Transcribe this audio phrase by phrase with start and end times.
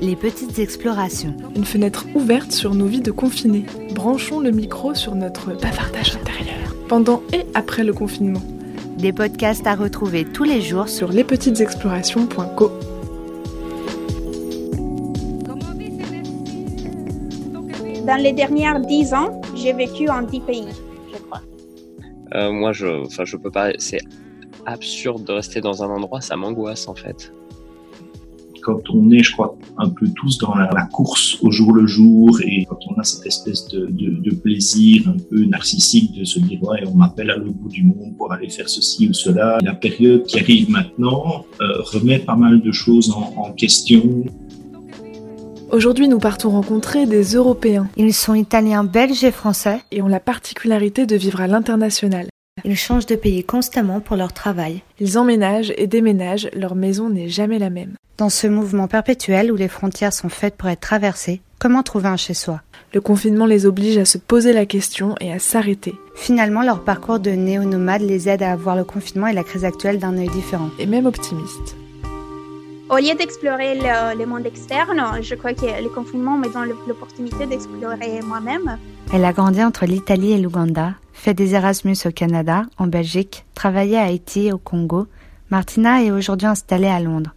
[0.00, 1.34] Les petites explorations.
[1.56, 3.64] Une fenêtre ouverte sur nos vies de confinés.
[3.94, 6.74] Branchons le micro sur notre bavardage intérieur.
[6.88, 8.42] Pendant et après le confinement.
[8.98, 12.70] Des podcasts à retrouver tous les jours sur lespetitesexplorations.co.
[18.06, 20.68] Dans les dernières dix ans, j'ai vécu en dix pays,
[21.10, 21.40] je crois.
[22.34, 23.72] Euh, moi, je, enfin, je peux pas.
[23.78, 24.02] C'est
[24.66, 27.32] absurde de rester dans un endroit, ça m'angoisse en fait.
[28.64, 32.40] Quand on est, je crois, un peu tous dans la, course au jour le jour
[32.42, 36.62] et quand on a cette espèce de, de, plaisir un peu narcissique de se dire
[36.62, 39.58] ouais, on m'appelle à l'autre bout du monde pour aller faire ceci ou cela.
[39.62, 44.24] La période qui arrive maintenant euh, remet pas mal de choses en, en question.
[45.70, 47.88] Aujourd'hui, nous partons rencontrer des Européens.
[47.96, 52.28] Ils sont italiens, belges et français et ont la particularité de vivre à l'international.
[52.62, 54.82] Ils changent de pays constamment pour leur travail.
[55.00, 57.94] Ils emménagent et déménagent, leur maison n'est jamais la même.
[58.16, 62.16] Dans ce mouvement perpétuel où les frontières sont faites pour être traversées, comment trouver un
[62.16, 62.62] chez-soi?
[62.94, 65.94] Le confinement les oblige à se poser la question et à s'arrêter.
[66.14, 69.98] Finalement, leur parcours de néo-nomade les aide à voir le confinement et la crise actuelle
[69.98, 70.70] d'un œil différent.
[70.78, 71.76] Et même optimiste.
[72.88, 78.20] Au lieu d'explorer le, monde externe, je crois que le confinement me donne l'opportunité d'explorer
[78.22, 78.78] moi-même.
[79.12, 80.92] Elle a grandi entre l'Italie et l'Ouganda,
[81.24, 85.06] fait des Erasmus au Canada, en Belgique, travaillé à Haïti au Congo.
[85.48, 87.34] Martina est aujourd'hui installée à Londres.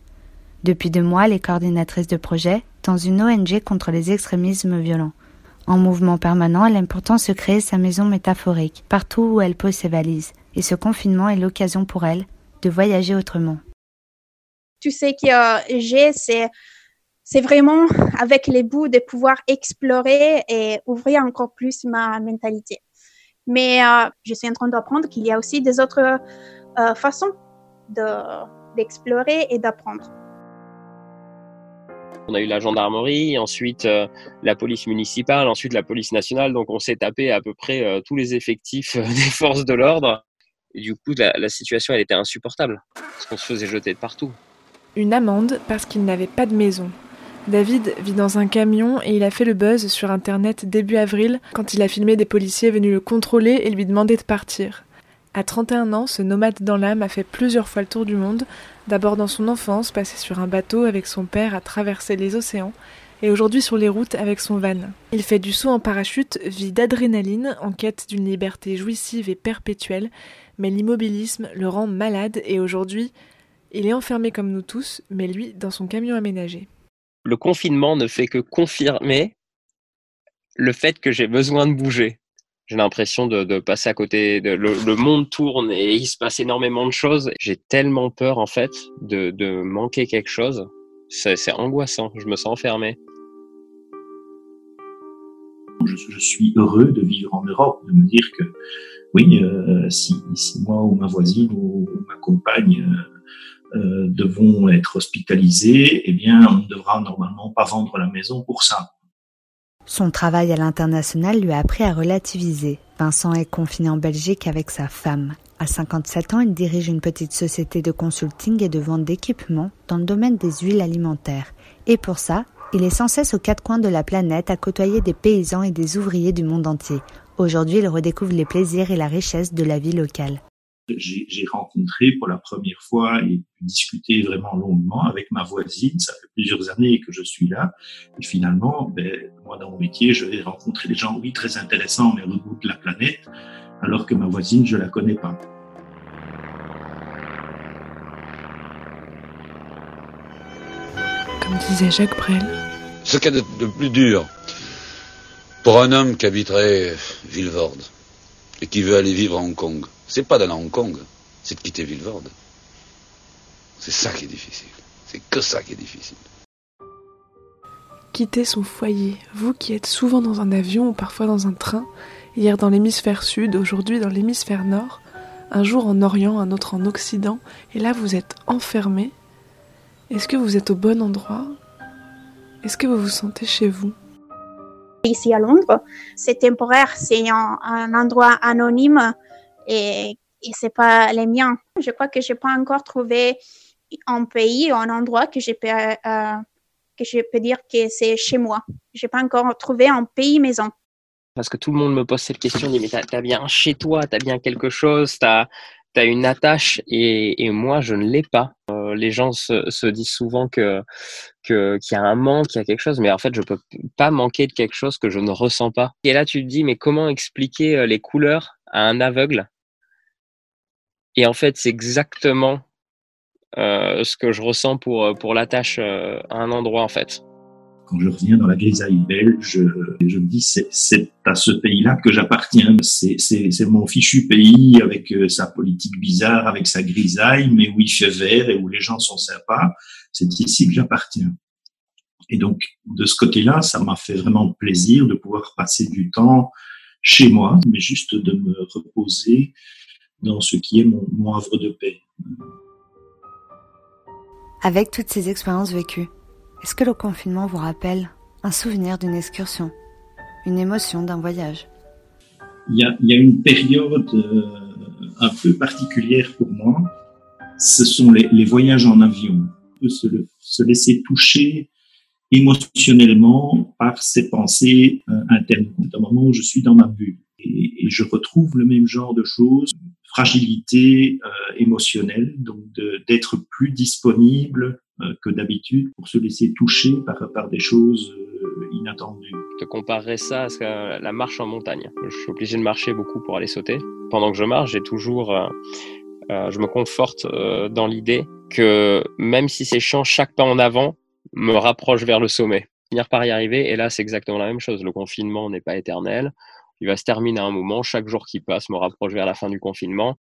[0.66, 5.13] Depuis deux mois, elle est coordinatrice de projet dans une ONG contre les extrémismes violents.
[5.67, 9.75] En mouvement permanent, elle aime pourtant se créer sa maison métaphorique, partout où elle pose
[9.75, 10.33] ses valises.
[10.55, 12.25] Et ce confinement est l'occasion pour elle
[12.63, 13.58] de voyager autrement
[14.81, 16.49] tout ce que j'ai, c'est
[17.23, 17.88] c'est vraiment
[18.19, 22.77] avec les bouts de pouvoir explorer et ouvrir encore plus ma mentalité.
[23.48, 27.31] Mais euh, je suis en train d'apprendre qu'il y a aussi des autres euh, façons
[28.76, 30.12] d'explorer et d'apprendre.
[32.30, 34.08] On a eu la gendarmerie, ensuite euh,
[34.44, 36.52] la police municipale, ensuite la police nationale.
[36.52, 40.26] Donc on s'est tapé à peu près tous les effectifs des forces de l'ordre.
[40.73, 42.83] Et du coup, la, la situation, elle était insupportable.
[42.94, 44.32] Parce qu'on se faisait jeter de partout
[44.98, 46.89] une amende parce qu'il n'avait pas de maison.
[47.47, 51.39] David vit dans un camion et il a fait le buzz sur internet début avril
[51.53, 54.83] quand il a filmé des policiers venus le contrôler et lui demander de partir.
[55.33, 58.43] À 31 ans, ce nomade dans l'âme a fait plusieurs fois le tour du monde,
[58.89, 62.73] d'abord dans son enfance, passé sur un bateau avec son père à traverser les océans,
[63.21, 64.75] et aujourd'hui sur les routes avec son van.
[65.14, 70.09] Il fait du saut en parachute, vit d'adrénaline, en quête d'une liberté jouissive et perpétuelle,
[70.58, 73.14] mais l'immobilisme le rend malade et aujourd'hui,
[73.71, 76.67] il est enfermé comme nous tous, mais lui dans son camion aménagé.
[77.27, 79.36] Le confinement ne fait que confirmer
[80.55, 82.20] le fait que j'ai besoin de bouger.
[82.67, 84.39] J'ai l'impression de, passer à côté.
[84.39, 87.30] Le, monde tourne et il se passe énormément de choses.
[87.38, 88.71] J'ai tellement peur en fait
[89.02, 90.70] de, manquer quelque chose.
[91.10, 92.14] C'est angoissant.
[92.15, 92.98] Je me sens enfermé.
[95.86, 98.44] Je, suis heureux de vivre en Europe, de me dire que
[99.14, 100.15] oui, euh, si,
[100.65, 103.17] moi ou ma voisine ou, ma compagne euh,
[103.76, 108.64] euh, devons être hospitalisés, eh bien, on ne devra normalement pas vendre la maison pour
[108.64, 108.94] ça.
[109.86, 112.80] Son travail à l'international lui a appris à relativiser.
[113.00, 115.33] Vincent est confiné en Belgique avec sa femme.
[115.60, 119.98] À 57 ans, il dirige une petite société de consulting et de vente d'équipements dans
[119.98, 121.54] le domaine des huiles alimentaires.
[121.88, 125.02] Et pour ça, il est sans cesse aux quatre coins de la planète à côtoyer
[125.02, 127.00] des paysans et des ouvriers du monde entier.
[127.38, 130.42] Aujourd'hui, il redécouvre les plaisirs et la richesse de la vie locale
[130.95, 136.00] j'ai rencontré pour la première fois et discuté vraiment longuement avec ma voisine.
[136.00, 137.74] Ça fait plusieurs années que je suis là.
[138.19, 142.13] Et finalement, ben, moi, dans mon métier, je vais rencontrer des gens, oui, très intéressants,
[142.15, 143.30] mais au bout de la planète,
[143.81, 145.39] alors que ma voisine, je la connais pas.
[151.42, 152.45] Comme disait Jacques Brel.
[153.03, 154.25] Ce qu'il y a de plus dur
[155.63, 156.95] pour un homme qui habiterait
[157.30, 157.81] Villevorde
[158.62, 160.98] et qui veut aller vivre à Hong Kong, c'est pas d'aller à Hong Kong,
[161.44, 162.30] c'est de quitter Villevorde.
[163.80, 164.68] C'est ça qui est difficile.
[165.06, 166.18] C'est que ça qui est difficile.
[168.13, 171.86] Quitter son foyer, vous qui êtes souvent dans un avion ou parfois dans un train,
[172.36, 175.01] hier dans l'hémisphère sud, aujourd'hui dans l'hémisphère nord,
[175.51, 177.39] un jour en Orient, un autre en Occident,
[177.75, 179.12] et là vous êtes enfermé.
[180.10, 181.45] Est-ce que vous êtes au bon endroit?
[182.63, 183.94] Est-ce que vous vous sentez chez vous?
[185.07, 185.83] Ici à Londres,
[186.15, 189.13] c'est temporaire, c'est un, endroit anonyme
[189.68, 191.57] et, et c'est pas les miens.
[191.80, 193.38] Je crois que j'ai pas encore trouvé
[194.06, 196.36] un pays un endroit que je peux, euh,
[196.98, 198.63] que je peux dire que c'est chez moi.
[198.94, 200.69] J'ai pas encore trouvé un pays maison.
[201.36, 203.75] Parce que tout le monde me pose cette question, dit mais t'as as bien chez
[203.75, 205.48] toi, t'as bien quelque chose, t'as
[205.95, 208.54] tu une attache et, moi, je ne l'ai pas.
[208.72, 210.84] Euh, les gens se, se, disent souvent que
[211.44, 213.60] qu'il y a un manque, qu'il y a quelque chose, mais en fait, je peux
[213.95, 215.94] pas manquer de quelque chose que je ne ressens pas.
[216.04, 219.50] Et là, tu te dis, mais comment expliquer les couleurs à un aveugle?
[221.16, 222.62] Et en fait, c'est exactement
[223.57, 227.22] euh, ce que je ressens pour, pour l'attache à un endroit, en fait
[227.88, 229.60] quand je reviens dans la grisaille belge,
[230.01, 232.75] je, me dis c'est à ce pays-là que j'appartiens.
[232.81, 237.89] C'est mon fichu pays avec euh, sa politique bizarre, avec sa grisaille, mais où il
[237.89, 239.74] fait vert et où les gens sont sympas.
[240.12, 241.34] C'est ici que j'appartiens.
[242.30, 246.51] Et donc de ce côté-là, ça m'a fait vraiment plaisir de pouvoir passer du temps
[247.01, 249.54] chez moi, mais juste de me reposer
[250.22, 252.01] dans ce qui est mon, mon havre de paix.
[254.62, 256.07] Avec toutes ces expériences vécues,
[256.63, 258.09] est-ce que le confinement vous rappelle
[258.44, 259.71] un souvenir d'une excursion,
[260.45, 261.68] une émotion d'un voyage?
[262.69, 264.44] Il y, a, une période euh,
[265.19, 266.83] un peu particulière pour moi.
[267.59, 269.48] Ce sont les, voyages en avion.
[269.88, 270.07] Se,
[270.39, 271.69] se, laisser toucher
[272.31, 275.74] émotionnellement par ces pensées euh, internes.
[275.94, 279.24] Un moment où je suis dans ma bulle et, je retrouve le même genre de
[279.24, 279.71] choses,
[280.06, 282.60] fragilité euh, émotionnelle, donc
[283.07, 284.81] d'être plus disponible
[285.21, 289.31] que d'habitude pour se laisser toucher par, par des choses euh, inattendues.
[289.53, 291.91] Je te comparerais ça à la marche en montagne.
[292.05, 293.77] Je suis obligé de marcher beaucoup pour aller sauter.
[294.09, 295.49] Pendant que je marche, j'ai toujours, euh,
[296.29, 297.25] je me conforte
[297.71, 300.95] dans l'idée que même si c'est chiant, chaque pas en avant
[301.33, 302.67] me rapproche vers le sommet.
[302.89, 304.83] Finir par y arriver, et là c'est exactement la même chose.
[304.83, 306.31] Le confinement n'est pas éternel.
[306.79, 307.83] Il va se terminer à un moment.
[307.83, 310.17] Chaque jour qui passe me rapproche vers la fin du confinement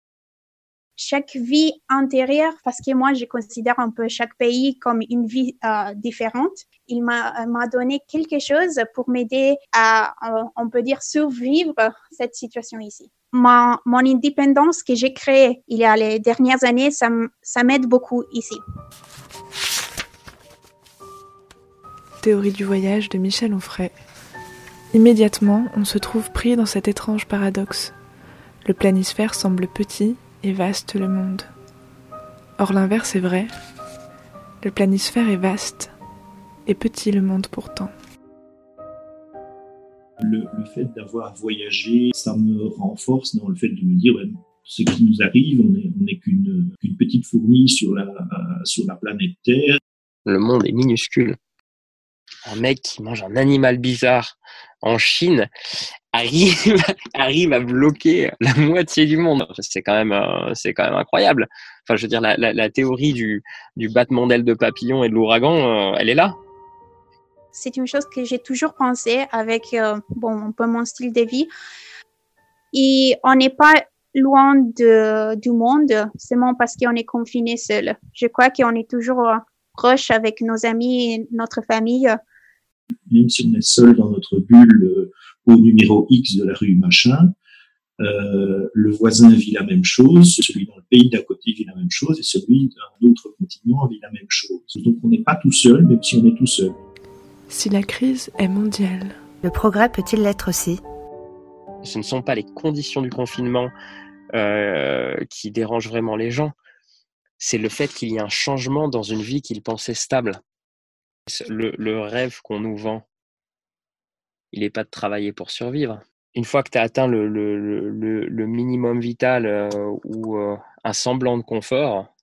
[0.97, 5.57] chaque vie intérieure, parce que moi, je considère un peu chaque pays comme une vie
[5.65, 6.53] euh, différente.
[6.89, 11.75] Il m'a euh, donné quelque chose pour m'aider à, euh, on peut dire, survivre
[12.11, 13.11] cette situation ici.
[13.33, 18.57] Mon, indépendance que j'ai créée il y a les dernières années, ça m'aide beaucoup ici.
[22.21, 23.91] Théorie du voyage de Michel Onfray.
[24.95, 27.95] Immédiatement, on se trouve pris dans cet étrange paradoxe.
[28.67, 31.43] Le planisphère semble petit et vaste le monde.
[32.59, 33.47] Or l'inverse est vrai.
[34.65, 35.91] Le planisphère est vaste
[36.67, 37.91] et petit le monde pourtant.
[40.23, 44.33] Le, le fait d'avoir voyagé, ça me renforce dans le fait de me dire, ben,
[44.65, 48.07] ce qui nous arrive, on n'est on est qu'une petite fourmi sur la,
[48.65, 49.79] sur la planète Terre.
[50.25, 51.35] Le monde est minuscule.
[52.51, 54.37] Un mec qui mange un animal bizarre
[54.83, 55.49] en Chine
[56.13, 56.83] arrive,
[57.15, 59.47] arrive à bloquer la moitié du monde.
[59.59, 61.49] C'est quand même, euh, c'est quand même incroyable.
[61.85, 63.43] Enfin, je veux dire, la, la, théorie du,
[63.77, 66.35] du battement d'aile de papillon et de l'ouragan, euh, elle est là.
[67.53, 71.23] C'est une chose que j'ai toujours pensé avec, euh, bon, un peu mon style de
[71.23, 71.49] vie.
[72.73, 73.75] Et on n'est pas
[74.15, 77.97] loin de, du monde seulement parce qu'on est confiné seul.
[78.15, 79.23] Je crois qu'on est toujours
[79.75, 82.09] proche avec nos amis et notre famille.
[83.11, 85.11] Même si on est seul dans notre bulle
[85.47, 87.33] au numéro X de la rue machin,
[88.01, 91.75] euh, le voisin vit la même chose, celui dans le pays d'à côté vit la
[91.75, 94.61] même chose, et celui d'un autre continent vit la même chose.
[94.85, 96.73] Donc on n'est pas tout seul, même si on est tout seul.
[97.49, 99.15] Si la crise est mondiale.
[99.43, 100.81] Le progrès peut-il l'être aussi?
[101.85, 103.69] Ce ne sont pas les conditions du confinement
[104.35, 106.53] euh, qui dérangent vraiment les gens,
[107.39, 110.41] c'est le fait qu'il y ait un changement dans une vie qu'ils pensaient stable.
[111.49, 113.07] Le, rêve qu'on nous vend
[114.53, 116.01] il n'est pas de travailler pour survivre.
[116.35, 119.69] Une fois que tu as atteint le, minimum vital euh,
[120.05, 122.15] ou euh, un semblant de confort,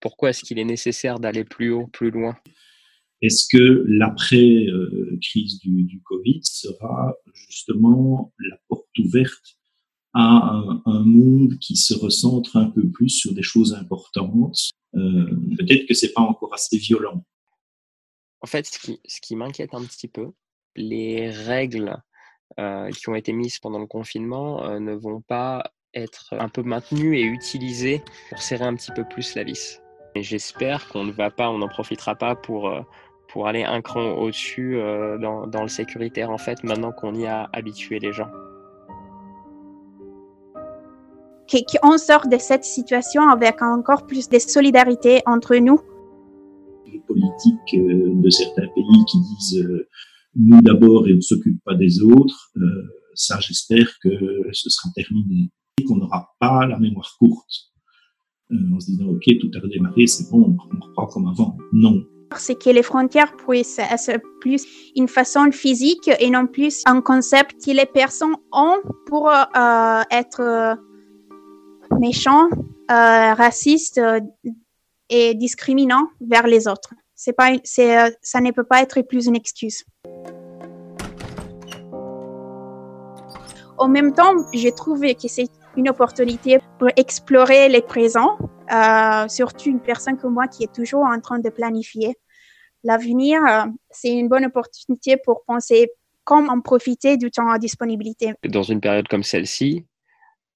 [0.00, 2.36] pourquoi est-ce qu'il est nécessaire d'aller plus haut, plus loin?
[3.20, 9.56] Est-ce que l'après-crise du, du, Covid sera justement la porte ouverte
[10.14, 14.70] à un, monde qui se recentre un peu plus sur des choses importantes?
[14.94, 15.26] Euh,
[15.58, 17.24] Peut-être que c'est pas encore assez violent.
[18.40, 20.30] En fait, ce qui, m'inquiète un petit peu,
[20.76, 22.00] les règles
[22.58, 26.62] euh, qui ont été mises pendant le confinement euh, ne vont pas être un peu
[26.62, 29.80] maintenues et utilisées pour serrer un petit peu plus la vis.
[30.14, 32.80] Et j'espère qu'on ne va pas, on n'en profitera pas pour, euh,
[33.28, 34.80] pour aller un cran au-dessus
[35.20, 38.30] dans, dans, le sécuritaire, en fait, maintenant qu'on y a habitué les gens.
[41.50, 45.80] Qu'on sort de cette situation avec encore plus de solidarité entre nous.
[46.92, 49.64] Les politiques de certains pays qui disent
[50.34, 52.62] nous d'abord et on s'occupe pas des autres, euh,
[53.14, 54.08] ça j'espère que
[54.52, 57.50] ce sera terminé et qu'on n'aura pas la mémoire courte.
[58.50, 61.56] Euh, en se disant ok tout a redémarré c'est bon on reprend comme avant.
[61.72, 62.02] Non.
[62.36, 64.64] C'est que les frontières puissent être plus
[64.96, 70.78] une façon physique et non plus un concept que les personnes ont pour euh, être
[71.98, 72.48] méchant,
[72.90, 74.20] euh, raciste euh,
[75.10, 76.94] et discriminant vers les autres.
[77.14, 79.84] C'est pas, c'est, euh, ça ne peut pas être plus une excuse.
[83.76, 88.38] En même temps, j'ai trouvé que c'est une opportunité pour explorer les présents,
[88.72, 92.16] euh, surtout une personne comme moi qui est toujours en train de planifier
[92.84, 93.40] l'avenir.
[93.48, 95.90] Euh, c'est une bonne opportunité pour penser
[96.24, 98.34] comment profiter du temps à disponibilité.
[98.44, 99.86] Dans une période comme celle-ci,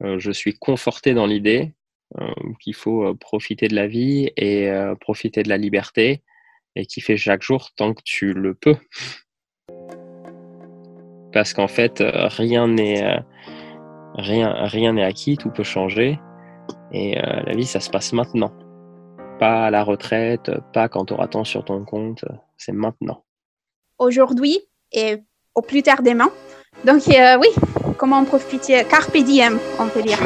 [0.01, 1.75] je suis conforté dans l'idée
[2.61, 6.23] qu'il faut euh, profiter de la vie et euh, profiter de la liberté
[6.77, 8.77] et kiffer chaque jour tant que tu le peux.
[11.33, 13.21] Parce qu'en fait, euh, rien n'est euh,
[14.15, 16.19] rien, rien acquis, tout peut changer.
[16.93, 18.53] Et euh, la vie, ça se passe maintenant.
[19.39, 22.25] Pas à la retraite, pas quand tu auras tant sur ton compte,
[22.57, 23.25] c'est maintenant.
[23.99, 24.59] Aujourd'hui
[24.93, 25.17] et
[25.55, 26.31] au plus tard demain.
[26.85, 27.49] Donc euh, oui,
[27.97, 30.19] comment profiter, carpe diem, on peut dire.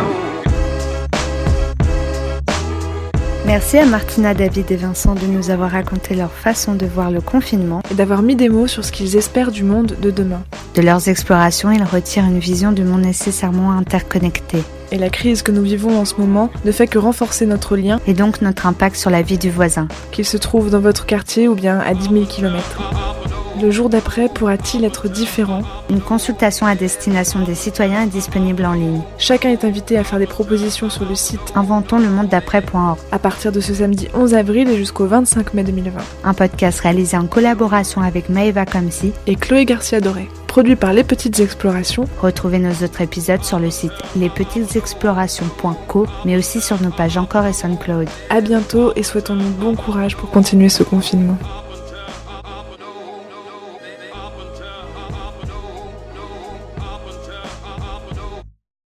[3.46, 7.20] Merci à Martina, David et Vincent de nous avoir raconté leur façon de voir le
[7.20, 7.80] confinement.
[7.92, 10.42] Et d'avoir mis des mots sur ce qu'ils espèrent du monde de demain.
[10.74, 15.52] De leurs explorations, ils retirent une vision du monde nécessairement interconnecté, Et la crise que
[15.52, 18.96] nous vivons en ce moment ne fait que renforcer notre lien, et donc notre impact
[18.96, 19.86] sur la vie du voisin.
[20.10, 22.82] qu'il se trouve dans votre quartier ou bien à 10 000 km.
[23.60, 28.74] Le jour d'après pourra-t-il être différent Une consultation à destination des citoyens est disponible en
[28.74, 29.00] ligne.
[29.16, 33.18] Chacun est invité à faire des propositions sur le site Inventons le monde d'après.org, à
[33.18, 36.00] partir de ce samedi 11 avril et jusqu'au 25 mai 2020.
[36.24, 39.12] un podcast réalisé en collaboration avec Maeva Kamsi.
[39.26, 43.70] Et Chloé Garcia Doré, produit par Les Petites Explorations, Retrouvez nos autres épisodes sur le
[43.70, 48.08] site lespetitesexplorations.co, mais aussi sur nos pages encore et SoundCloud.
[48.28, 51.38] à bientôt et souhaitons-nous bon courage pour continuer ce confinement.